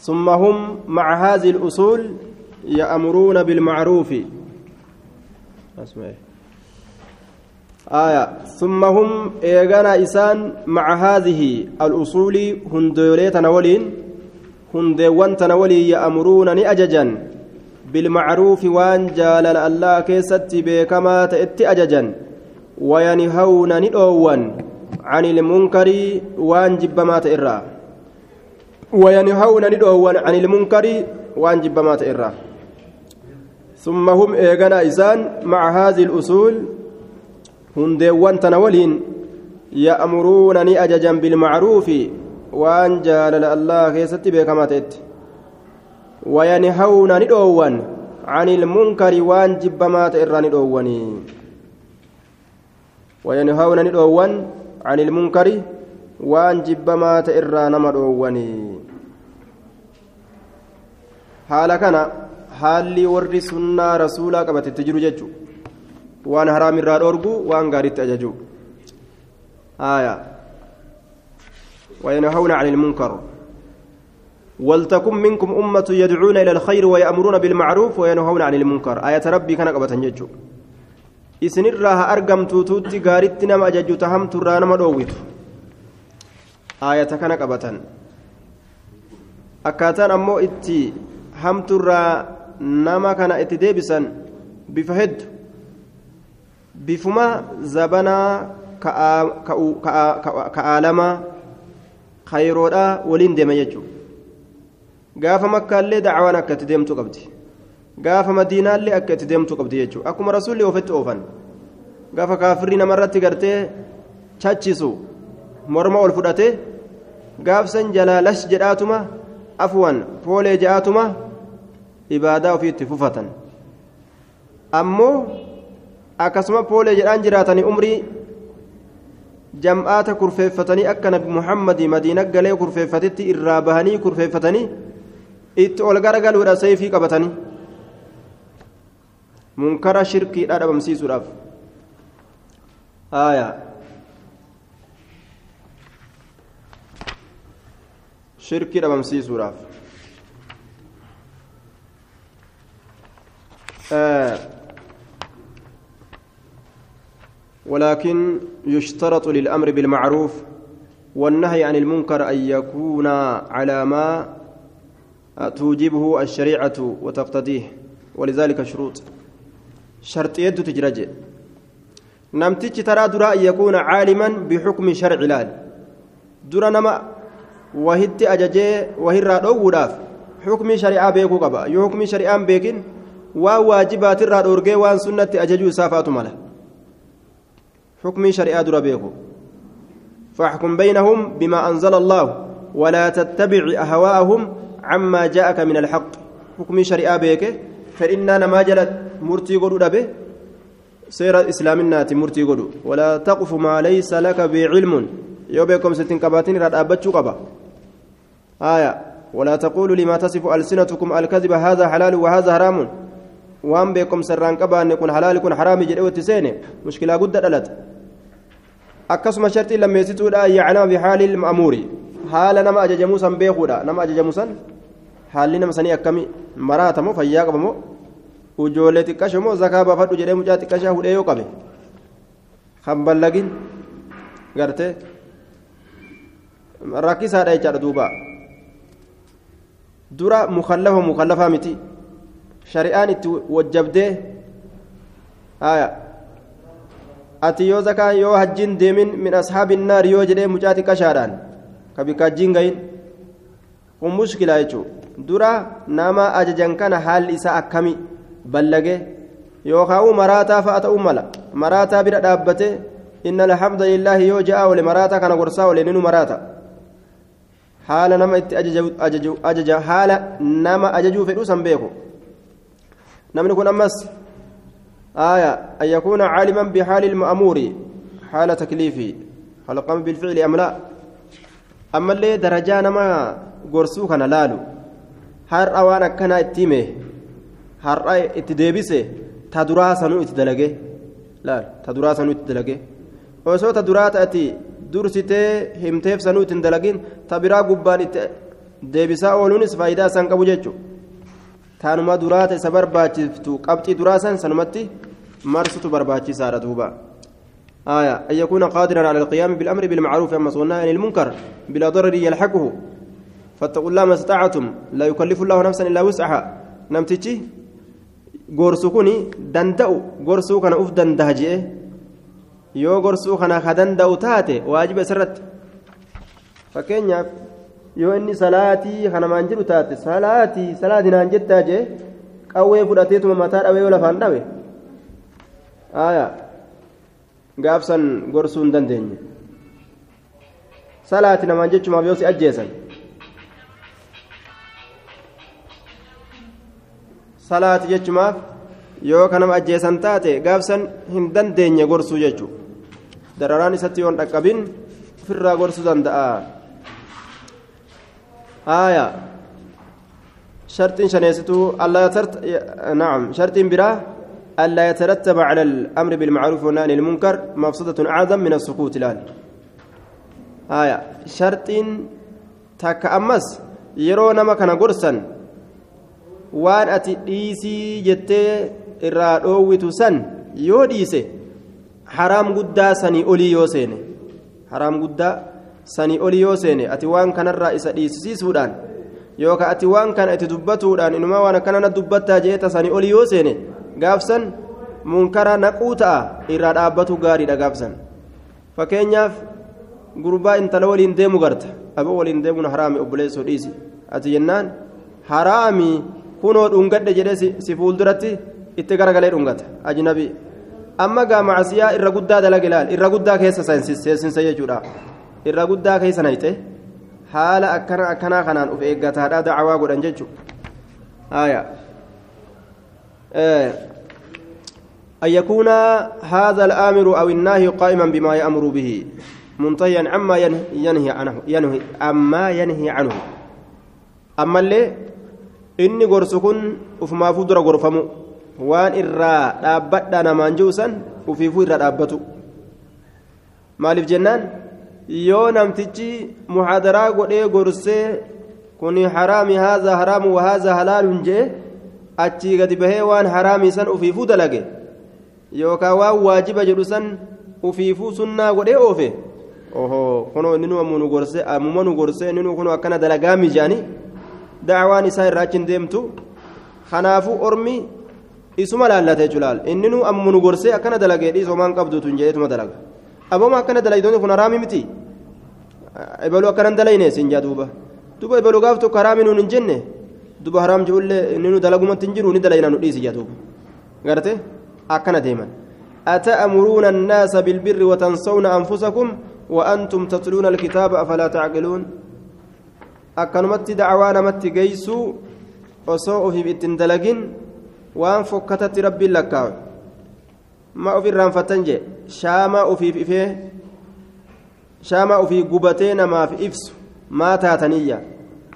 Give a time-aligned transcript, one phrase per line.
[0.00, 0.56] ثم هم
[0.88, 2.00] مع هذه الأصول
[2.64, 4.10] يأمرون بالمعروف.
[7.92, 8.24] آية.
[8.60, 12.36] ثم هم إيغانا إسان مع هذه الأصول
[12.72, 13.82] هندولي تنولين
[14.74, 17.04] هندوان تنولي يأمرون نأججا
[17.92, 22.02] بالمعروف وان جالل الله كيست بكما تأتي أججا
[22.78, 24.40] وينهون ندوان
[25.04, 25.88] عن المنكر
[26.38, 27.79] وان جبما تئرا.
[28.92, 30.86] وينهون ندوان عن المنكر
[31.36, 32.30] وأن جبما تئرا
[33.76, 36.54] ثم هم إيغانا إسان مع هذه الأصول.
[39.70, 42.10] ni ajajan bilmacruufi
[42.52, 44.98] waan jaalala allah keessatti beekamaa ta'etti
[46.26, 47.74] wayanhawna ni dhoowwan
[48.30, 51.02] عن المنكر وأن جبما تئران دووني
[53.24, 54.30] وينهون ندوون
[54.84, 55.60] عن المنكر
[56.20, 58.79] وأن جبما تئران مدووني
[61.50, 61.96] حال كان
[62.60, 65.28] حالي ورد سنة رسولا قبت التجر ججو
[66.32, 68.30] waan haraam irraa dhoorgu waan gaariitti ajaju
[69.80, 70.14] آية
[72.04, 73.20] وينهون عن المنكر
[74.60, 79.86] ولتكن منكم أمة يدعون إلى الخير ويأمرون بالمعروف وينهون عن المنكر آية ربي كان قبة
[79.86, 80.28] ججو
[81.44, 85.12] إسن الراها أرقم توتوتي غارت نما أججو تهم ترانا مدويت
[86.82, 87.64] آية كان قبة
[89.66, 90.92] أكاتان أمو إتي
[91.42, 92.10] hamtuurraa
[92.60, 94.04] nama kana itti deebisan
[94.68, 95.24] bifa heddu
[96.86, 97.26] bifuma
[97.74, 98.26] zabanaa
[100.56, 101.12] ka'aalamaa
[102.30, 103.90] khayroodhaa waliin deema jechuudha
[105.22, 107.22] gaafa makkaallee dacwaan akka itti deemtu qabdi
[108.06, 111.20] gaafa madiinaallee akka itti deemtu qabdi jechuudha akkuma rasuulli ofitti oofan
[112.16, 113.56] gaafa kaafirri namarratti gartee
[114.42, 114.90] chachisu
[115.74, 116.46] morma ol fudhate
[117.48, 118.98] gaafsan jalaa lash jedhaatuma
[119.64, 121.29] afuwan poolee jedhaatuma.
[122.10, 123.26] Ibaadaa ofiitti fufatan
[124.72, 125.14] ammoo.
[126.26, 127.96] akkasuma poolee jedhaan jiraatanii umrii
[129.66, 134.66] jam'aata kurfeeffatanii akka nabi muhammadii madiina galee kurfeeffatitti irraa bahanii kurfeeffatanii
[135.64, 137.30] itti ol garagaluudha seefii qabatanii
[139.64, 141.26] munkara shirkiidha dhabamsiisuudhaaf
[143.24, 143.50] aayaa
[148.50, 149.69] shirkii dhabamsiisuudhaaf
[157.66, 160.42] ولكن يشترط للأمر بالمعروف
[161.16, 163.06] والنهي عن المنكر أن يكون
[163.50, 164.36] على ما
[165.56, 167.72] توجبه الشريعة وتقتضيه
[168.14, 169.02] ولذلك شروط.
[170.02, 171.08] شرط يد تجرج.
[172.34, 175.48] نمتج ترى درا أن يكون عالما بحكم شرع الال
[176.50, 177.02] درا نما
[177.74, 179.98] وهد أججي وهر دووداف
[180.46, 182.84] حكم شريعة بيكو قبا يحكم شريعة بيكين
[183.34, 186.32] وواجبات الرادورجي وان سنة أججو سافات ماله
[188.04, 189.10] حكم شريعة دربيكو
[190.34, 194.40] فاحكم بينهم بما أنزل الله ولا تتبع أهواءهم
[194.84, 196.10] عما جاءك من الحق
[196.58, 197.60] حكم شريعة بيك
[197.98, 198.90] فإننا ما جلت
[199.22, 200.04] مرتي قدو به
[201.10, 205.06] سير إسلامنا مرتي قدو ولا تقف ما ليس لك بعلم
[205.50, 207.34] يوبيكم ستين كباتين راد أبتشو قبا
[208.62, 208.92] آية
[209.34, 212.88] ولا تقولوا لما تصف ألسنتكم الكذب هذا حلال وهذا حرام
[213.62, 216.50] waan beekumsa irraan qabaanne kun halaali kun haraami jedhee itti seene
[216.84, 217.70] mushkilaa guddaa dhalata
[219.08, 221.80] akkasuma shartii lammeessituudha yaclama bihaali ilma'amuuri
[222.32, 224.48] haala nama ajajamuu san beekuudha nama ajajamu san
[225.34, 226.22] haalli nama sanii akkami
[226.56, 227.74] maraata moo fayyaa qaba moo
[228.64, 231.44] ujoollee xiqqasho moo zakaa baafadhu jedhee mucaa xiqqashaa hudhee yoo qabe
[232.84, 233.48] kan ballagin
[234.56, 234.90] gartee
[237.06, 238.06] rakkisaadha jechaadha duuba
[240.18, 241.72] dura mukallafa mukallafaa miti
[242.72, 244.10] shari'aan itti wajjabdee
[247.48, 251.32] ati yoo zakaa yoo hajjiin deemin min ashaabi naar yoo jedhee mucaa xiqqashaadhaan
[251.96, 252.76] ka bikka hajjiin gahin
[254.00, 254.84] kun mushkilaa jechuu
[255.28, 255.52] dura
[256.00, 257.94] nama ajajan kana haalli isaa akkami
[258.52, 258.94] ballage
[259.72, 261.24] yookaan maraataa fa'a ta'uu mala
[261.64, 262.68] maraataa bira dhaabbate
[263.28, 266.36] inna alhamda lillaahi yoo ja'a ole maraataa kana gorsaa ole ninu maraata
[267.88, 268.54] haala nama itti
[269.50, 270.16] ajaja haala
[270.68, 271.90] nama ajajuu fedhuu san beeku
[273.34, 273.94] namni kun ammas
[275.16, 277.72] آية أن يكون عالما بحال المأمور
[278.30, 279.14] حال تكليفه
[279.68, 280.76] هل قام بالفعل أم لا
[281.94, 283.36] أما اللي درجة نما
[283.72, 284.58] قرسو كان لالو
[285.50, 286.86] هر أوانا كان اتيمه
[287.82, 287.98] هر
[288.38, 289.04] اتديبسه
[289.52, 290.70] تدرا سنو اتدلقه
[291.44, 291.54] لا
[291.84, 292.78] تدرا سنو اتدلقه
[293.52, 294.42] osoo ta duraa ta'ati
[294.92, 296.96] dursitee himteef sanuu ittiin dalagin
[297.28, 298.22] ta biraa gubbaan itti
[298.92, 300.80] deebisaa ooluunis faayidaa isaan qabu jechuudha
[301.82, 304.88] taanuma duraata isa barbaachiftu qabxii duraasan sanumatti
[305.44, 306.88] marsutu barbaachisaadha duuba
[307.88, 311.28] آية أن يكون قادرا على القيام بالأمر بالمعروف أما والنهي عن المنكر
[311.68, 312.72] بلا ضرر يلحقه
[313.60, 316.40] فاتقوا الله ما استطعتم لا يكلف الله نفسا إلا وسعها
[316.90, 317.34] نمتجي
[318.50, 319.08] gorsuu kun
[319.54, 321.58] danda'u gorsuu kana uf dandaha jee
[322.74, 325.42] yoo gorsuu kana ka danda'u taate waajiba isarratti
[326.74, 327.26] fakkeenyaaf
[328.02, 331.80] yoo inni salaatii kanamaan jedhu taate salaatii salaatii naan jettaa jee
[332.52, 334.40] qawwee fudhateetuma mataa dhawee yoo lafaan dhawe
[336.04, 336.30] aayaa
[337.66, 338.04] gaafsan
[338.36, 339.16] gorsuu hin dandeenye
[341.10, 342.68] salaati namaan jechumaaf yoo si ajjeesan
[347.48, 348.36] salaati jechumaaf
[349.10, 350.82] yoo kanama ajjeesan taate gaafsan
[351.16, 352.56] hin dandeenye gorsuu jechuudha
[353.40, 354.58] dararaan isatti yoon dhaqqabin
[355.22, 356.26] ofirraa gorsuu danda'a
[358.66, 359.10] aayaa
[360.66, 361.64] shartiin shaneessituu
[362.94, 363.94] naam shartiin biraa
[364.64, 369.18] ألا يترتب على الأمر بالمعروف والنهي المنكر مفسدة أعظم من السكوت الآن
[370.80, 371.68] آية شرط
[372.78, 373.46] تكأمس
[373.96, 375.12] يرون ما كان قرصا
[377.26, 378.72] dhiisii jettee
[379.08, 380.14] irraa dhoowwitu san
[380.68, 381.20] yoo dhiise
[382.16, 383.96] haraam guddaa sanii olii yoo seene
[384.72, 385.34] haraam guddaa
[385.84, 388.72] sanii olii yoo seene ati waan kanarraa isa dhiisisiisuudhaan
[389.38, 393.26] yookaan ati waan kana itti dubbatuudhaan inumaa waan akkana na dubbattaa jeeta sanii olii yoo
[393.32, 393.56] seene
[393.98, 394.52] gaafsan
[395.04, 397.92] munkara naquu ta'a irraa dhaabbatu gaariidha gaafsan.
[398.76, 399.32] Fakkeenyaaf
[400.24, 401.68] gurbaa intala waliin deemu garta.
[401.96, 403.70] Aboo waliin deemuun haraami obboleessoo dhiisi.
[404.10, 404.72] Ati jennaan
[405.28, 405.90] haraami.
[406.40, 408.30] kunoo dhungadhe jedhee si fuulduratti
[408.80, 409.64] itti garagalee dhungata.
[409.84, 410.26] Ajnabi
[411.04, 414.78] amma gaa macasiyaa irra guddaa dalaga ilaal irra guddaa keessa seensinsa jechuudha
[415.45, 416.49] irra guddaa keessa nayte
[417.33, 420.41] haala akkana akkanaa kanaan uf eeggataadha dacwaa godhan jechuudha
[421.29, 421.61] haya
[425.25, 425.67] أن يكون
[426.21, 429.05] هذا الآمر أو الناهي قائما بما يأمر به
[429.59, 430.35] منتهيا عما
[430.73, 433.15] ينهي عنه ينهي عما ينهي عنه
[434.39, 434.81] أما اللي
[435.75, 438.07] inni gorsu kun ufumaafuu dura gorfamu
[438.59, 442.19] waan irraa dhaabbadha namaan jiru san ufiifuu irraa dhaabbatu
[443.83, 444.41] maaliif jennaan
[445.10, 448.20] Yoo namtichi muhaadaraa godhee gorsee
[448.78, 451.50] kuni haraami haazaa haraamu wahaazaa halaalun jee
[452.16, 454.62] achii gadi bahee waan haraamii san ufiifuu dalage
[455.62, 457.18] yookaan waan waajiba jedhu san
[457.62, 459.08] ufiifuu sunnaa godhee oofe
[459.74, 463.82] oho kunoo inni nu gorsee ammuma nu gorsee inni nu kunoo akkana dalagaa mijaanii
[464.62, 466.04] dacwaan isaa irraa achi hin deemtu
[466.90, 467.74] kanaafuu ormi
[468.56, 472.48] isuma laallate julaal inni nu ammu nu gorsee akkana dalagee dhiisoo maan qabdutu hin jedheetuma
[472.48, 472.74] dalaga
[473.30, 474.86] abooma akkana dalaydoonni kun haraami miti
[476.26, 477.68] ibalu akkanan dalayne siin jaa duuba
[478.20, 479.76] duuba ibalu gaaf tokko haraami nuun hin jenne
[480.44, 483.32] duuba haraam jedhullee inni nu dalagumatti hin jiru ni dalayna nu dhiisi jaa duuba
[484.04, 484.32] garte
[484.88, 485.50] akkana deeman
[486.08, 489.06] أتأمرون الناس بالبر وتنسون أنفسكم
[489.50, 491.82] وأنتم تتلون الكتاب أفلا تعقلون
[493.20, 495.04] akkanumatti dacwaa namatti geeysuu
[495.86, 497.18] osoo ofiif ittiin dalagin
[498.00, 499.52] waan fokkatatti rabbiin lakkaawe
[500.74, 501.80] ma of irraanfattan jee
[502.18, 503.26] shaamaa ofiif ifee
[504.82, 506.72] shaamaa ofii gubatee namaaf ibsu
[507.10, 508.00] maa taataniyya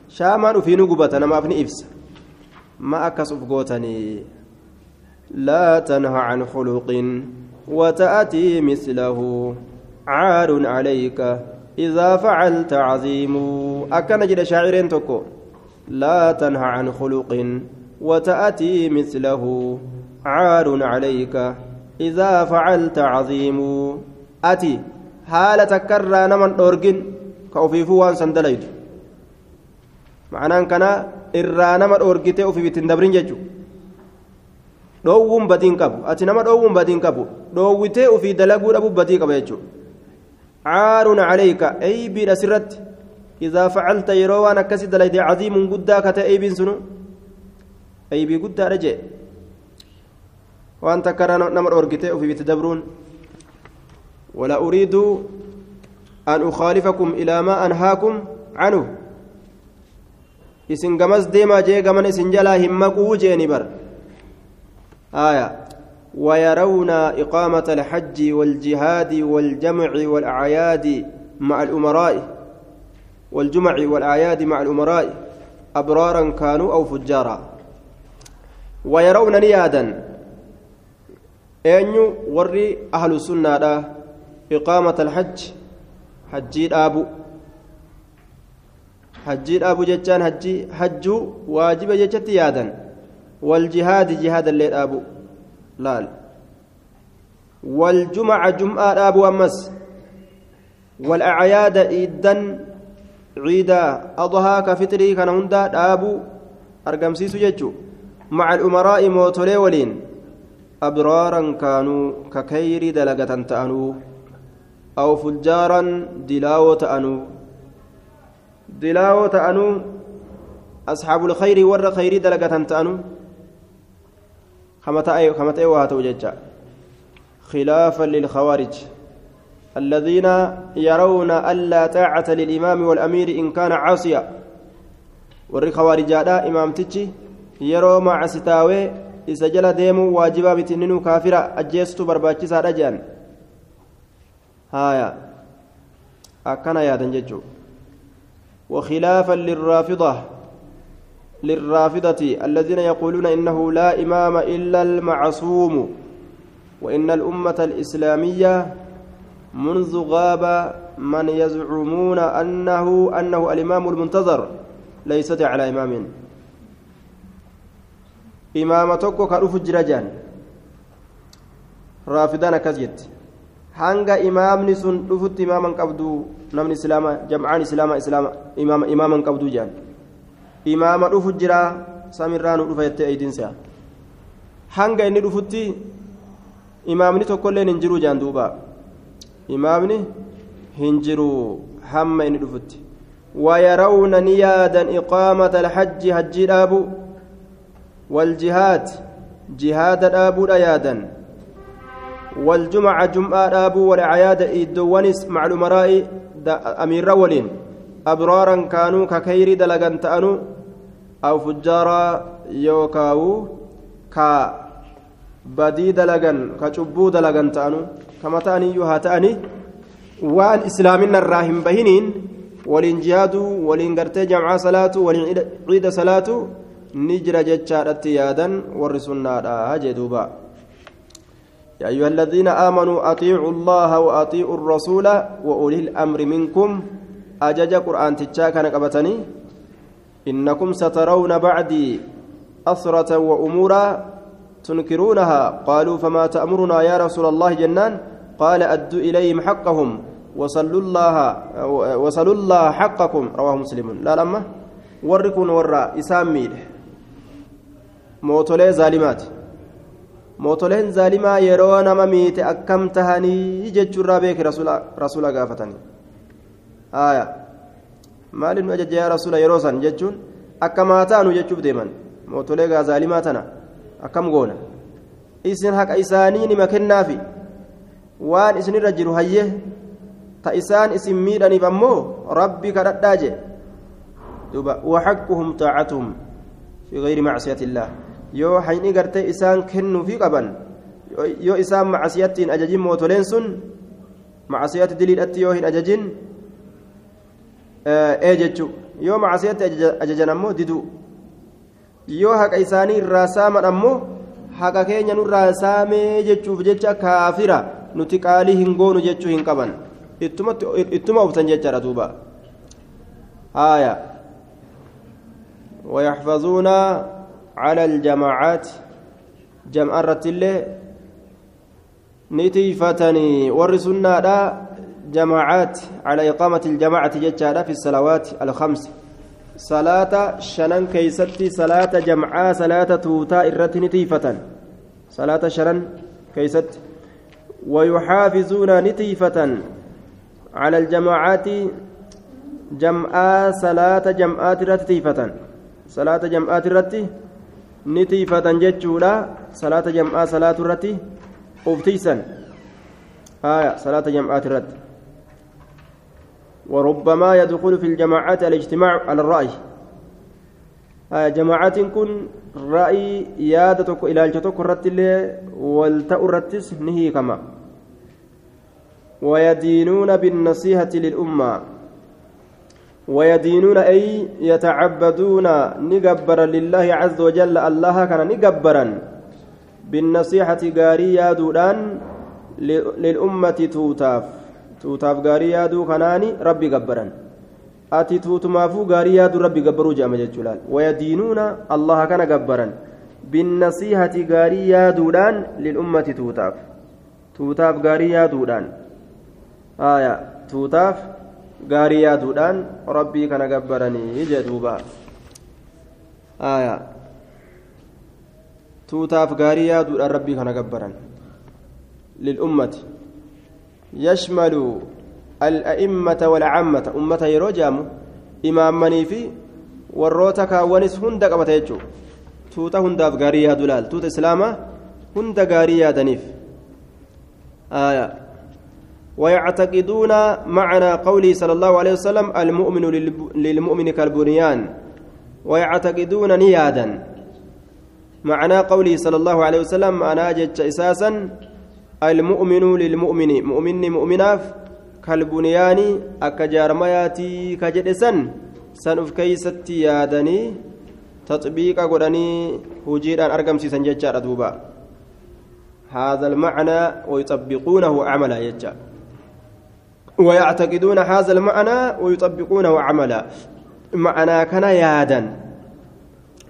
[0.08, 1.86] shaamaan ofiinu gubata namaaf ni ibsa
[2.78, 4.26] ma akkas uf gootanii
[5.34, 7.08] laa tanha can khuluqin
[7.68, 9.18] وتأتي مثله
[10.06, 11.20] عار عليك
[11.78, 13.34] إذا فعلت عظيم
[13.92, 15.22] أكن جد شاعرين تكو
[15.88, 17.60] لا تنهى عن خلق
[18.00, 19.78] وتأتي مثله
[20.26, 21.54] عار عليك
[22.00, 23.58] إذا فعلت عظيم
[24.44, 24.80] أتي
[25.30, 26.96] حالة كرى نمن أورجن
[27.54, 28.64] كوفيفو وان سندليت
[30.32, 30.84] معناه كان
[31.38, 33.38] إرى نمن أورجته وفي بتندبرين ججو
[35.04, 35.98] dhoowwuun badii qabu.
[36.08, 37.28] Ati nama dhoowwuun badii qabu.
[37.52, 39.74] Dhoowwitee ofii dalaguu dhabu badii qaba jechuudha.
[40.66, 42.80] عليك أي بير سرت
[43.42, 46.80] إذا فعلت يروان كسد ليدي عظيم قدا كتا أي بين سنو
[48.12, 48.96] أي بي قدا رجع
[50.82, 52.82] وأنت كرا نمر أورجتي وفي بتدبرون
[54.34, 54.94] ولا أريد
[56.28, 58.24] أن أخالفكم إلى ما أنهاكم
[58.56, 58.96] عنه.
[60.68, 63.48] isin gamas deemaa jee gaman isin jalaa hin maquu jeeni
[66.14, 71.06] ويرون إقامة الحج والجهاد والجمع والأعياد
[71.40, 72.36] مع الأمراء.
[73.32, 75.14] والجمع والأعياد مع الأمراء.
[75.76, 77.40] أبرارا كانوا أو فجارا.
[78.84, 80.04] ويرون نيادا.
[81.66, 81.94] أن
[82.30, 83.94] وري أهل السنة
[84.52, 85.38] إقامة الحج
[86.32, 87.04] حجي أبو
[89.24, 91.20] hajjii dhaabuu jechaan hajjii hajjuu
[91.56, 92.72] waajiba jechatti yaadan
[93.50, 95.02] waljihaadi jihaada illee dhaabu
[95.86, 96.08] laal
[97.64, 99.56] والجمعة جمعة أبو أمس.
[101.00, 102.34] والأعياد إيدا
[103.36, 103.84] عيدا
[104.18, 106.12] أضحى كفتري كان هندا أبو
[106.88, 107.72] أرقم سيسو ججو
[108.30, 110.00] مع الأمراء موتولي ولين.
[110.82, 113.94] أبرارا كانوا ككير دلقة تأنو
[114.98, 117.20] أو فجارا دلاوة تأنو.
[118.68, 119.80] دلاوة تأنو
[120.88, 122.98] أصحاب الخير ور خير دلقة تأنو.
[124.82, 126.34] خمتأي خمتأي وهاتو ججا.
[127.50, 128.74] خلافا للخوارج.
[129.76, 130.26] الذين
[130.76, 134.30] يرون ألا طاعة للإمام والأمير إن كان عاصيا.
[135.50, 137.08] ور خوارجادا إمام تجي.
[137.60, 138.90] يرو مع ستاوي.
[139.28, 143.02] إذا جل ديمو واجبا بتنينو كافرة أجيستو برباچيسا رجان
[144.74, 145.10] هايا.
[146.46, 147.40] أكنا يا دنججو.
[148.70, 150.14] وخلافا للرافضة
[151.42, 155.74] للرافضة الذين يقولون إنه لا إمام إلا المعصوم
[156.82, 158.74] وإن الأمة الإسلامية
[159.54, 160.44] منذ غاب
[160.98, 162.86] من يزعمون أنه
[163.20, 164.48] أنه الإمام المنتظر
[165.06, 166.08] ليست على إمام.
[168.56, 170.06] إمامتك كأرف جرجان
[172.08, 173.13] رافضان كزيت
[173.80, 176.08] hanga imaamni sun dhufutti imaaman qabdu
[176.52, 178.30] namni islaama jam'aan islaama islaama
[178.64, 179.70] imaama imaaman qabdu jedhan
[180.74, 181.60] imaama dhufu jira
[182.18, 183.50] samirraa nu dhufa jettee eeydiinsa
[184.76, 185.62] hanga inni dhufutti
[186.94, 188.46] imaamni tokkolleen hin jiru jedhan duuba
[189.58, 189.98] imaamni
[190.78, 191.28] hin jiru
[191.92, 192.78] hamma inni dhufutti
[193.46, 196.80] ويرون نيادا إقامة الحج حج الأبو
[198.10, 198.86] والجهاد
[199.58, 200.94] جهاد الأبو أيادا
[202.34, 205.90] والجمعة جمعة أبو والأعياد إدوانس مع الأمراء
[206.84, 207.46] أمير ولين
[208.06, 210.38] أبرارا كانوا ككير دلغان تأنو.
[211.24, 213.48] أو فجارا يوكاو
[214.14, 214.30] كا
[215.46, 217.80] بدي دلغان كشبو دلغان تأنو.
[218.22, 219.36] كما تأني يوها تأني.
[220.22, 222.04] وأن إسلامنا الراهم بهنين.
[222.66, 225.26] ولين جهادو ولين قرتي جمعة صلاة ولين
[225.68, 226.28] عيد صلاة.
[226.94, 229.34] نجر جتشارت يادا ورسلنا
[229.72, 230.43] هاجدوبا
[231.80, 235.06] يا أيها الذين آمنوا أطيعوا الله وأطيعوا الرسول
[235.44, 236.70] وأولي الأمر منكم.
[237.42, 239.14] أجج قرآن تجاكا نقبتني
[240.28, 242.00] إنكم سترون بعدي
[242.66, 244.04] أثرة وأمورا
[244.64, 245.66] تنكرونها.
[245.66, 247.92] قالوا فما تأمرنا يا رسول الله جنان.
[248.38, 249.88] قال أدوا إليهم حقهم
[250.36, 251.14] وصلوا الله
[251.98, 253.24] وصلوا الله حقكم.
[253.34, 254.06] رواه مسلم.
[254.06, 254.42] لا لما.
[255.02, 255.98] وركون ورا.
[255.98, 256.50] إسامي
[258.22, 259.33] موتولي ظالمات.
[260.38, 265.80] Mootoleen zaalimaa yeroo nama miite akkam tahanii jechuurraa beeke rasuula gaafatanii
[266.92, 267.26] haaya
[268.32, 270.14] maaliif nu ajaja yaa rasuula yeroo san jechuun
[270.60, 271.90] akka maataanu jechuuf deeman
[272.34, 273.42] mootolee gaa zaalimaa tana
[274.08, 274.54] akkam goona
[275.52, 277.18] isin haqa isaanii nima kennaafi
[278.32, 279.48] waan isinirra jiru hayyee
[280.42, 281.98] ta isaan isin miidhaniif ammoo
[282.40, 283.34] rabbi kadhadhaa jee
[284.52, 286.14] duuba waxaqquhum taacatuhum
[286.90, 287.90] fi gayri macsiyati illaah
[288.40, 290.46] yoo hayni gartee isaan kennuufii qaban
[291.46, 293.46] yoo isaan macasiyatti hin ajajin mootoleen sun
[294.54, 296.02] macasiyatti diliidhatti yoo hin ajajin
[298.28, 298.66] ee jechu
[299.08, 299.64] yoo macasiyatti
[300.06, 300.82] ajajan ammoo diduu
[302.22, 303.96] yoo haqa isaanii irraa saaman ammoo
[304.60, 307.58] haqa keenya nurraa saamee jechuuf jecha kaafira
[308.00, 309.76] nuti qaalii hin goonu jechuu hin qaban
[310.98, 312.10] ittuma uftan jechaadha duuba
[313.60, 313.94] haaya
[315.84, 316.66] ويحفظون
[317.56, 318.68] على الجماعات
[319.72, 320.66] جمع الرتلة
[322.32, 324.62] نتيفتني ورسلنا لا
[325.12, 328.90] جماعات على إقامة الجماعة جتشارة في الصلوات الخمس.
[329.56, 334.36] صلاة شنن كيستي صلاة جمعة صلاة توتا إرت نتيفة
[335.10, 335.78] صلاة شنن
[336.34, 336.70] كيست.
[337.66, 339.58] ويحافظون نتيفة
[340.54, 341.48] على الجماعات
[342.72, 345.30] جمعة صلاة جمعات رتيفة
[345.88, 347.06] صلاة جمعات رتي
[347.86, 349.12] ni tiifatan jechuudha.
[349.52, 350.96] Salaata jam'aa salaatu irratti
[351.66, 352.22] uftiisan
[353.42, 354.76] haya salaata jam'aati irratti.
[356.64, 359.48] وربما يدخل في الجماعات الاجتماع على الرأي
[361.12, 362.26] آه جماعات كن
[362.56, 364.98] رأي يادتك إلى الجتك الرتل
[365.56, 367.38] والتأرتس نهي كما
[369.22, 371.60] ويدينون بالنصيحة للأمة
[373.08, 375.46] ويدينون أي يتعبدون
[375.90, 378.84] نجبرا لله عز وجل الله كان نجبرا
[379.90, 381.78] بالنصيحة غاري يادودان
[383.04, 384.24] للأمة توتاف
[384.82, 387.06] توتاف غاري يادو كناني ربي جبرا
[387.90, 391.44] ati tuutumaafuu gaarii yaaduu rabbi gabbaruu jedhama jechuudhaan wayadiinuuna
[391.76, 392.72] allaha kana gabbaran
[393.32, 396.54] binnasiihati gaarii yaaduudhaan lil'ummati tuutaaf
[397.36, 398.66] tuutaaf gaarii yaaduudhaan
[399.90, 400.12] aya
[400.50, 401.04] tuutaaf
[401.68, 402.56] gaarii yaaduudhaan
[402.98, 404.78] rabbii kana gabbaranii jedhuuba
[408.86, 410.92] tuutaaf gaarii yaaduudhaan rabbii kana gabbaran
[412.20, 412.84] lil'ummati
[414.08, 414.64] yashmalu
[415.42, 417.76] الأئمة والعامة أمة يروجام
[418.46, 419.20] إمامني في
[419.94, 421.82] warroota kaawwanis hunda qabata jechuun
[422.54, 424.56] tuuta hundaaf gaarii yaadu laal tuuta islaamaa
[425.14, 426.22] hunda gaarii yaadaniif
[429.18, 430.12] ويعتقدون
[430.46, 432.84] معنى قوله صلى الله عليه وسلم المؤمن
[433.34, 434.58] للمؤمن كالبنيان.
[435.44, 436.86] ويعتقدون نيادا.
[438.24, 441.10] معنى قوله صلى الله عليه وسلم أنا جدت إساسا
[442.02, 443.30] المؤمن للمؤمن.
[443.44, 444.40] مؤمن مؤمناف
[447.76, 448.32] jedhe san
[448.72, 450.56] san uf keeysatti yaadanii
[451.28, 454.50] taxbiiqa godhanii hujiidhaan argamsiisan jechaadha duuba
[455.94, 458.72] هذا المعنى ويطبقونه عملا يجا.
[460.18, 463.20] ويعتقدون هذا المعنى ويطبقونه عملا.
[463.94, 465.20] معنى كان يادا.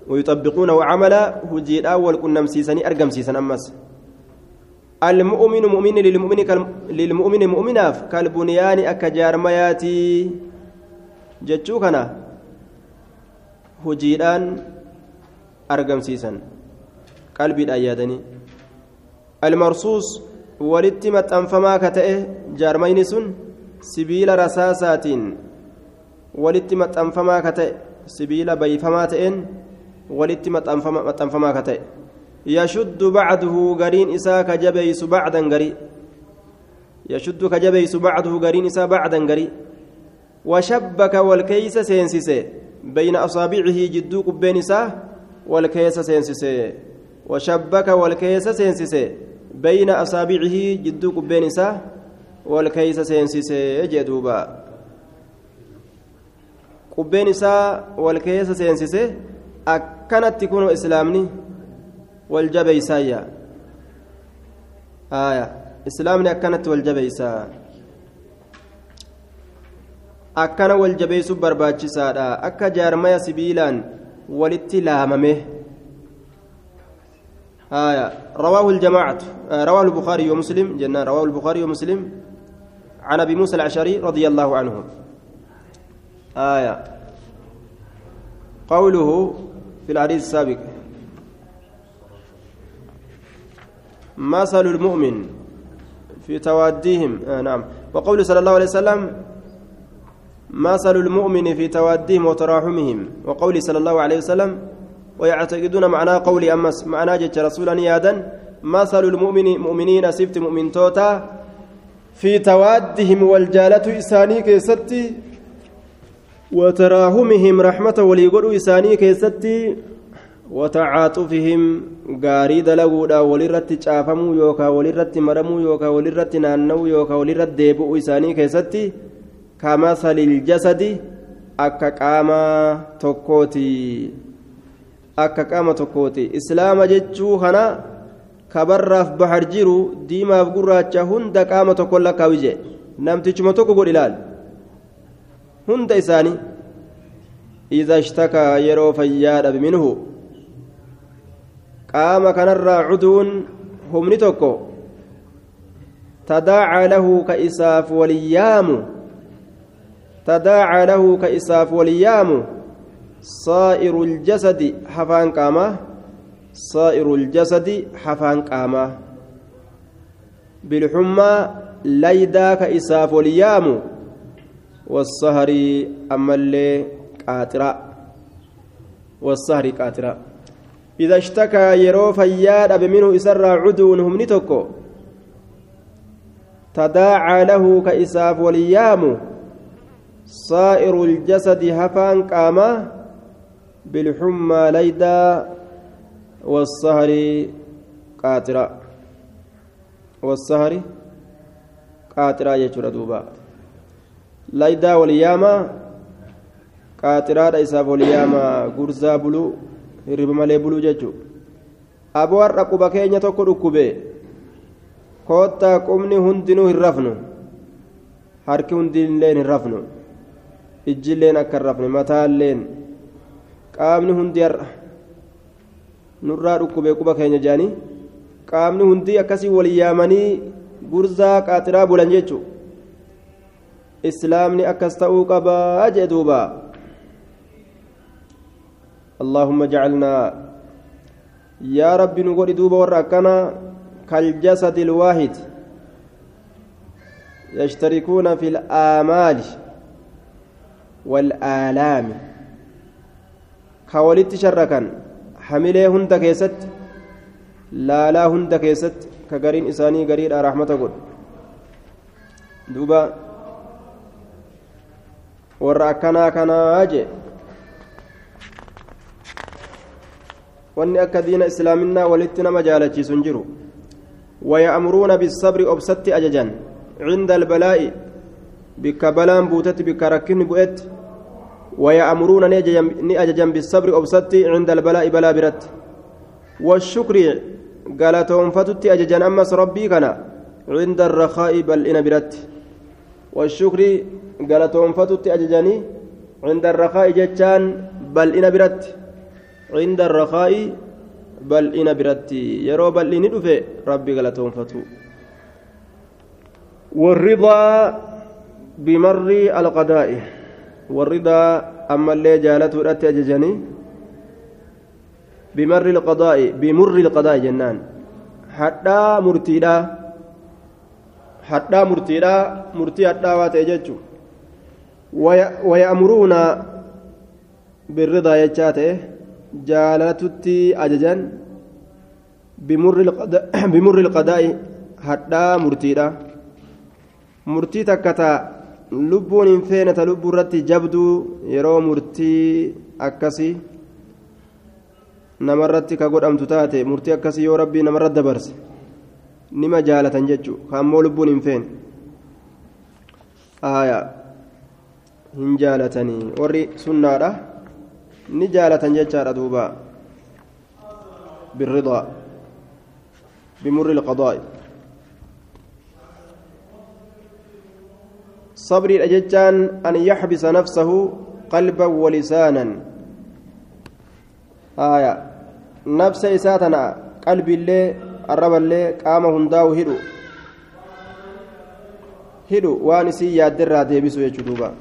[0.09, 3.73] ويطبقونه عملا هجير أول كنا مسيسني أرقم سيسن أمس.
[5.03, 6.41] المؤمن مؤمن للمؤمن
[6.89, 7.97] للمؤمن مؤمناف.
[8.13, 10.31] كالبنيان أكجار مياتي.
[11.43, 12.03] جتشو كنا
[13.85, 14.57] هجيران
[15.71, 16.41] أرقم سيسن
[17.37, 18.19] قلبي الأيادني
[19.45, 20.07] المرصوص
[20.61, 23.35] maxxanfamaa ka ta'e jaarmayni sun
[23.93, 25.23] sibiila rasaasaatiin
[26.45, 27.71] walitti maxxanfamaa ka ta'e
[28.17, 29.37] sibiila bayfamaa ta'een
[30.09, 31.81] walitti maxxanfamaa ka ta'e.
[32.47, 35.75] يشد بعده قرين إسا كجبيس بعدا قري
[37.11, 39.49] يشد كجبيس بعده قرين إسا بعدا قري
[40.45, 42.47] وشبك والكيس سينسسي
[42.85, 44.81] بين أصابعه جدو قبين إسا
[45.47, 46.73] والكيس سينسسي
[47.27, 49.05] وشبك والكيس سينسسي
[52.47, 54.65] والكيس سينسسي جدوبا
[56.97, 59.15] قبين إسا والكيس سينسسي
[59.69, 61.27] أكنت تكون إسلامني
[62.31, 63.29] والجبيسايا
[65.13, 65.47] آية
[65.87, 67.49] إسلامنا أكنت والجبيسا
[70.37, 72.07] أكنا والجبيس برباچسا
[72.47, 73.85] أكا جارميا سبيلان
[74.29, 75.37] ولتي لاممه
[77.73, 79.19] آية رواه الجماعة
[79.51, 82.11] رواه البخاري ومسلم جنة رواه البخاري ومسلم
[83.05, 84.85] عن أبي موسى الأشعري رضي الله عنه.
[86.37, 86.85] آية.
[88.69, 89.35] قوله
[89.87, 90.59] في الحديث السابق.
[94.17, 95.27] مثل المؤمن
[96.27, 97.21] في تواديهم.
[97.29, 97.65] آه نعم.
[97.95, 99.01] وقول صلى الله عليه وسلم
[100.51, 102.99] مثل المؤمن في تواديهم وتراحمهم.
[103.25, 104.59] وقول صلى الله عليه وسلم
[105.19, 111.44] ويعتقدون معنى قولي أمس معنى جت رسولا يادا مثل المؤمن مؤمنين سفت مؤمن توتا
[112.21, 115.13] في توادهم والجالة إساني كيستي
[116.53, 119.77] وتراحمهم رحمة وليقولوا إساني كيستي
[120.51, 121.63] وتعاطفهم
[122.25, 128.93] غاري دلغودا ولرت چافمو يوكا ولرت مرمو يوكا ولرت نانو يوكا ولرت ديبو إساني كيستي
[129.61, 130.83] كمثل الجسد
[131.57, 132.39] akka qaama
[132.99, 134.11] tokkooti
[135.17, 137.63] akka qaama tokkooti islaama jechuu kana
[138.55, 139.77] kabarraaf bahar jiru
[140.09, 142.57] diimaaf gurraacha hunda qaama tokko lakkaawi jee
[143.07, 144.15] namtichuma tokko godh ilaal
[145.69, 146.37] hunda isaanii
[147.73, 149.97] إذا اشتكى يرو فياد منه
[151.95, 153.47] qaama kanarraa cuduun
[153.93, 154.67] humni tokko
[156.27, 158.77] tadaacaa lahu ka isaaf waliyyaamu
[160.27, 162.39] tadaacaa lahu ka isaaf waliyyaamu
[163.23, 165.71] saa'iru ljasadi hafaan qaamaa
[167.17, 168.91] ljasadi hafaan qaamaa
[170.69, 171.39] bilxummaa
[171.85, 173.75] laydaa ka isaaf waliyyaamu
[174.87, 176.85] والسهري أما اللي
[177.29, 177.71] قاترة
[179.23, 180.17] والسهري قاترة
[181.01, 184.19] إذا اشتكى يرو فياد منه إسر عدو هم
[186.75, 189.03] تداعى له كإساف وليام
[190.27, 192.91] صائر الجسد هفان قاما.
[193.85, 195.49] بالحمى ليدا
[196.45, 197.11] والسهر
[198.23, 198.67] قاترا
[200.23, 200.73] والسهر
[202.17, 203.21] قاترا يجر دوبا
[204.53, 205.55] ليدا ولياما
[207.03, 208.45] قاترا إساف ولياما
[208.77, 209.45] غرزا بلو
[210.07, 211.15] hirriba malee buluu jechuun
[212.21, 213.85] aboo har'a quba keenya tokko dhukkube
[215.29, 217.13] koottaa qubni hundinuu hin rafnu
[218.49, 219.79] harki hundillee hin rafnu
[220.93, 222.61] ijjilleen akka hin rafne mataalleen
[223.77, 224.67] qaamni hundi har'a
[226.31, 227.71] nurraa dhukkubee quba keenya jedhanii
[228.51, 230.29] qaamni hundi akkasii wal yaamanii
[230.93, 232.53] gurzaa qaaxiraa bulan jechuudha
[234.11, 236.41] islaamni akkas ta'uu qabaa jee duuba
[239.23, 240.15] اللهم اجعلنا
[241.61, 243.37] يا رب نقول دوبا وركنا
[244.11, 245.35] كالجسد الواحد
[247.55, 249.39] يشتركون في الآمال
[251.07, 252.07] والآلام
[253.93, 254.81] كولت شركا
[255.49, 256.59] حمله هند كيست
[257.89, 258.99] لا لا هند كيست
[259.31, 260.93] كقرين إساني قرير رحمة قل
[262.75, 263.01] دوبا
[265.65, 267.05] ورأكنا كنا أجي
[270.77, 273.43] wanni akka diina islaaminaa walitti nama jaalachiisu hin jiru
[274.53, 276.51] waya'muruuna bisabri obsatti ajajan
[276.99, 277.93] cinda albalaa'i
[278.83, 279.87] bikka balaan buutetti
[281.79, 282.49] bikka rakkinni bu'etti waya'muruuna
[283.03, 285.69] ni ajajan bisabri obsatti cinda albalaa'i balaa biratti
[286.61, 287.43] washukri
[287.97, 290.17] galatoonfatutti ajajan ammas rabbii kana
[290.69, 292.39] cinda arrakaa'i bal'ina biratti
[293.33, 294.07] washukri
[294.41, 295.83] galatoonfatutti ajajanii
[296.47, 299.05] cinda arrakaa'i jechaan bal'ina biratti
[299.75, 300.71] عند الرخاء
[301.51, 304.81] بل إن برتي يرو بل إن دفع ربي غلطون فتو
[306.93, 307.99] والرضا
[308.79, 309.29] بمر
[309.61, 310.34] القضاء
[310.91, 311.41] والرضا
[311.91, 313.51] أما اللي جالته رأتي أججني
[315.57, 317.77] بمر القضاء بمر القضاء جنان.
[318.59, 319.75] حتى مرتيدا.
[321.49, 322.35] حتى مرتيدا.
[322.75, 323.97] مرتي حتى واتججو
[325.65, 326.35] ويأمرون
[327.89, 329.15] بالرضا يجاته.
[329.63, 331.31] jaalatutti ajajan
[332.59, 333.07] bimurri
[334.03, 334.49] ilqadaa'i
[334.99, 336.07] hadhaa murtiidha
[337.47, 338.31] murtii takka ta
[339.11, 341.13] lubbuun hin feene ta lubbuu irratti jabduu
[341.55, 342.75] yeroo murtii
[343.07, 343.55] akkasii
[345.49, 348.53] namarratti ka godhamtu taate murtii akkasii yoo rabbii namarratti dabarse
[349.63, 351.67] nima jaalatan jechuu kaammoo lubbuun hin feene.
[355.37, 356.33] Hin jaalatanii.
[356.41, 357.31] Warri sunnaadha
[358.29, 359.63] ni jaalatan jechaadha duuba.
[361.59, 362.05] Birridaa
[363.63, 364.39] bimurri ilqadaa'i
[368.69, 369.57] sabriidha jechaan
[369.89, 370.97] an yaxbisa nafsahu
[371.53, 372.71] qalban walisaanan
[374.77, 375.13] aya
[376.01, 376.83] nafsa isaa tana
[377.25, 377.85] qalbiillee
[378.29, 379.97] arraballee qaama hundaa'u hidhu
[382.53, 384.73] hidhu waan isii yaadderraa deebisu jechuu duuba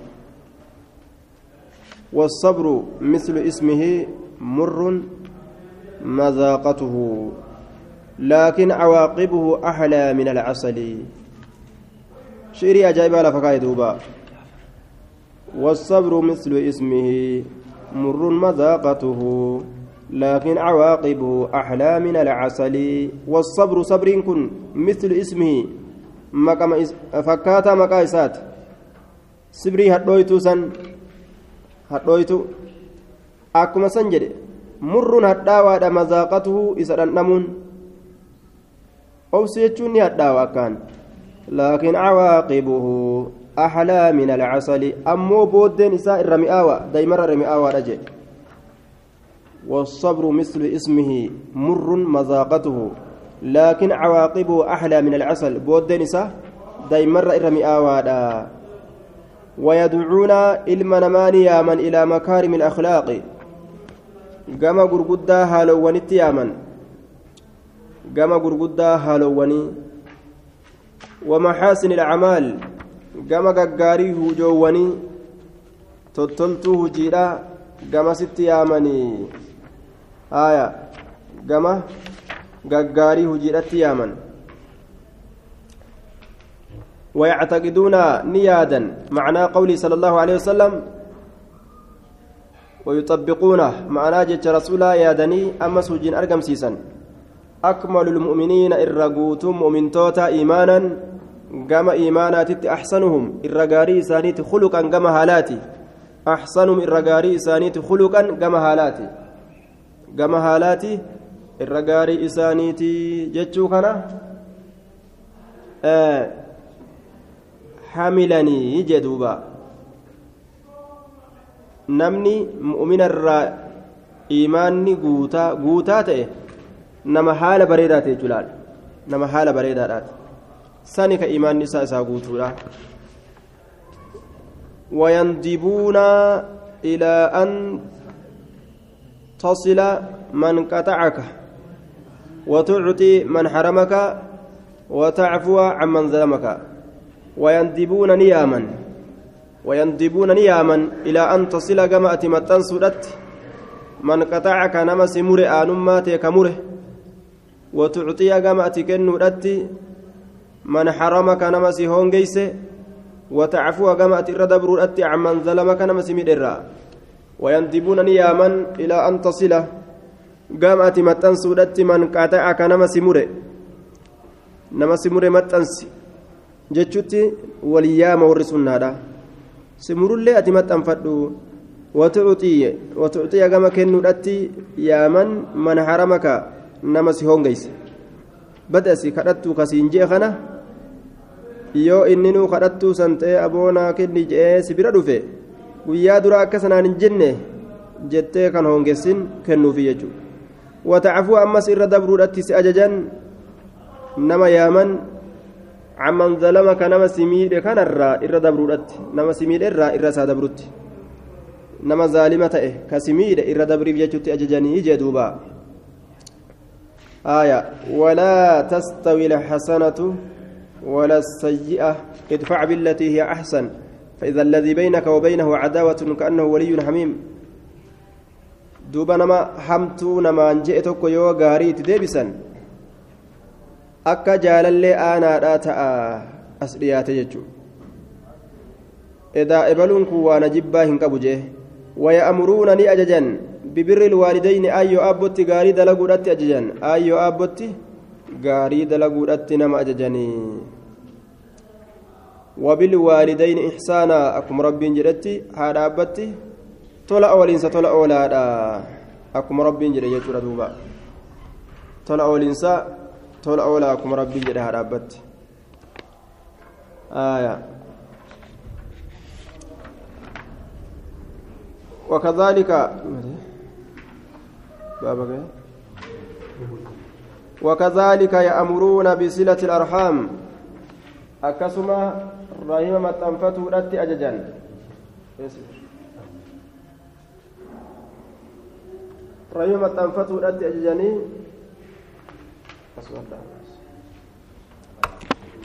[2.13, 4.05] والصبر مثل اسمه
[4.41, 5.01] مر
[6.05, 6.95] مذاقته
[8.19, 10.97] لكن عواقبه أحلى من العسل
[12.53, 13.97] شعري أجايب على فكاية دوبا.
[15.57, 17.09] والصبر مثل إسمه
[17.95, 19.21] مر مذاقته
[20.09, 22.75] لكن عواقبه أحلى من العسل.
[23.27, 25.65] والصبر صبر كن مثل إسمه
[26.33, 26.75] مكما
[27.11, 28.37] فكاتا مكايسات
[29.51, 30.69] صبري هدويتو سن
[33.53, 34.33] akkuma san jedhe
[34.81, 37.43] murruun hadhaawaadha mazaaqatuhu isa dhandhamuun
[39.31, 40.49] obsi jechuun ni hadhaawa
[43.55, 48.13] axlaa min alcasali ammoo booddeen isaa irra mi'aawa daa'imarra irra mi'aawaadha jedhe
[49.63, 52.77] والصبر مثل اسمه مر مذاقته.
[53.43, 55.59] لكن عواقبه أحلى من العسل.
[55.59, 56.31] بود نساء
[56.91, 57.23] دايما
[57.63, 58.47] آوادا
[59.55, 60.31] ويدعون
[60.67, 63.07] إلما نمان يامن إلى مكارم الأخلاق.
[64.61, 66.49] قام غرغدا هالوانيت يامن
[68.17, 69.61] قام غرغدا هالواني
[71.27, 72.45] ومحاسن الأعمال.
[73.29, 74.87] قام غغاري هجواني.
[76.13, 77.25] تتلتو هجيرا.
[77.93, 79.27] قام ست يامني
[80.33, 80.65] آية.
[81.49, 81.65] قام
[82.71, 84.11] غغاري هجيرا يامن
[87.15, 87.95] ويعتقدون
[88.33, 88.79] نيادا.
[89.11, 90.73] معنى قوله صلى الله عليه وسلم.
[92.85, 95.61] ويطبقونه معنى جت رسولا يادني.
[95.61, 96.77] أما سوجين أرقم سيسا
[97.63, 101.12] أكمل المؤمنين إرقوتم مؤمن توتا إيمانا.
[101.71, 105.57] قام إيمانات أحسنهم إرقاري سانيت خلقا قام هالاتي
[106.27, 109.07] أحسنهم إرقاري سانيت خلقا قام هالاتي
[110.19, 110.99] قام هالاتي
[111.61, 113.85] إرقاري إسانيتي جتشو كان
[115.85, 116.43] آه
[117.93, 119.31] hamilanii jee duuba
[121.99, 122.35] namni
[122.69, 123.43] mu'mina irraa
[124.39, 126.23] imaanni guutaa guutaa ta'e
[127.17, 128.43] nama haala bareedaa ta'e
[129.13, 130.22] nama haala bareedaadhaati
[130.83, 132.53] sani ka imaanni isaa
[134.93, 135.97] ويندبون
[136.85, 137.79] إلى أن
[139.39, 139.79] تصل
[140.33, 141.17] من قطعك
[142.47, 143.93] وتعطي من حرمك
[144.89, 146.45] وتعفو عمن ظلمك.
[147.37, 148.59] ويندبون نياما
[149.65, 153.03] ويندبون نياما إلى أن تصل كما أتمتن سودت
[154.03, 156.55] من قطعك نما سمر آنما تيكمره
[157.73, 159.09] وتعطي كما أتكن
[160.65, 162.53] من حرمك نما سيهون جيسه
[163.31, 166.53] وتعفو كما أتردبر عمن ظلمك نما سميدرا
[167.39, 168.47] ويندبون نياما
[168.79, 169.53] إلى أن تصل
[170.61, 173.27] كما أتمتن سودت من قطعك نما سمره
[174.73, 175.85] nama si mure maxxansi
[176.73, 177.21] jechuutti
[177.61, 178.89] waliyyaama warri sunnaadha
[179.77, 181.13] si murullee ati maxxanfadhu
[181.93, 184.35] watuuxiya gama kennuudhatti
[184.77, 186.33] yaaman man haramaka
[186.81, 187.69] nama si hongeyse
[188.69, 190.52] badasi kadhattuu kasiin jee kana
[191.74, 195.16] yoo inninuu kadhattuu san ta'ee aboonaa kenni je'ee si bira dhufe
[195.86, 197.28] guyyaa dura akka sanaan hin jenne
[198.12, 200.16] jettee kan hongessin kennuufi jechuudha
[200.92, 202.96] watacafuu ammas irra dabruudhatti si ajajan
[204.30, 204.96] nama yaaman
[206.10, 210.70] amman zalamaka nama simiidhe kanarraa irra dabruudhatti nama simiidhe irraa irra isaa dabrutti
[211.92, 215.28] nama zaalima ta'e ka simiidhe irra dabriif jechutti ajajanii jee duuba
[217.26, 217.58] آية
[217.92, 220.14] ولا تستوي الحسنة
[220.85, 221.95] ولا السيئة
[222.31, 223.69] ادفع بالتي هي أحسن
[224.21, 227.21] فإذا الذي بينك وبينه عداوة كأنه ولي حميم
[228.91, 232.33] دوبا نما حمتو نما انجئتك يو غاري تدبسا
[234.11, 235.91] akka jaalallee aanaadhaa ta'a
[236.63, 237.51] as dhiyaate jechuudha
[239.41, 241.37] edaa ebaluun kun waan ajibbaa hin qabu jee
[242.05, 243.29] waya'amuruuna ni ajajan
[243.77, 247.69] bibirri ilwaalidayni ayyoo aabbotti gaarii dalaguudhatti ajajan ayyoo aabbotti
[252.57, 256.33] ajajanii wabilwaalidayni ihsaanaa akkuma rabbiin jedhetti haadha abbatti
[257.07, 258.81] tola ooliinsa tola oolaadha
[259.33, 260.71] akkuma rabbiin jedhe jechuudha duuba
[262.05, 262.85] tola ooliinsa
[263.41, 265.21] tola oolaa akkuma rabbiin jedhe haa dhaabbatti
[272.09, 272.89] وكذلك
[277.61, 280.29] وكذلك يأمرون بصلة الأرحام
[281.43, 282.32] أكسما
[282.69, 284.37] rahima maxxanfatuudhaatti ajajan
[289.53, 291.13] rahima maxxanfatuudhaatti ajajanii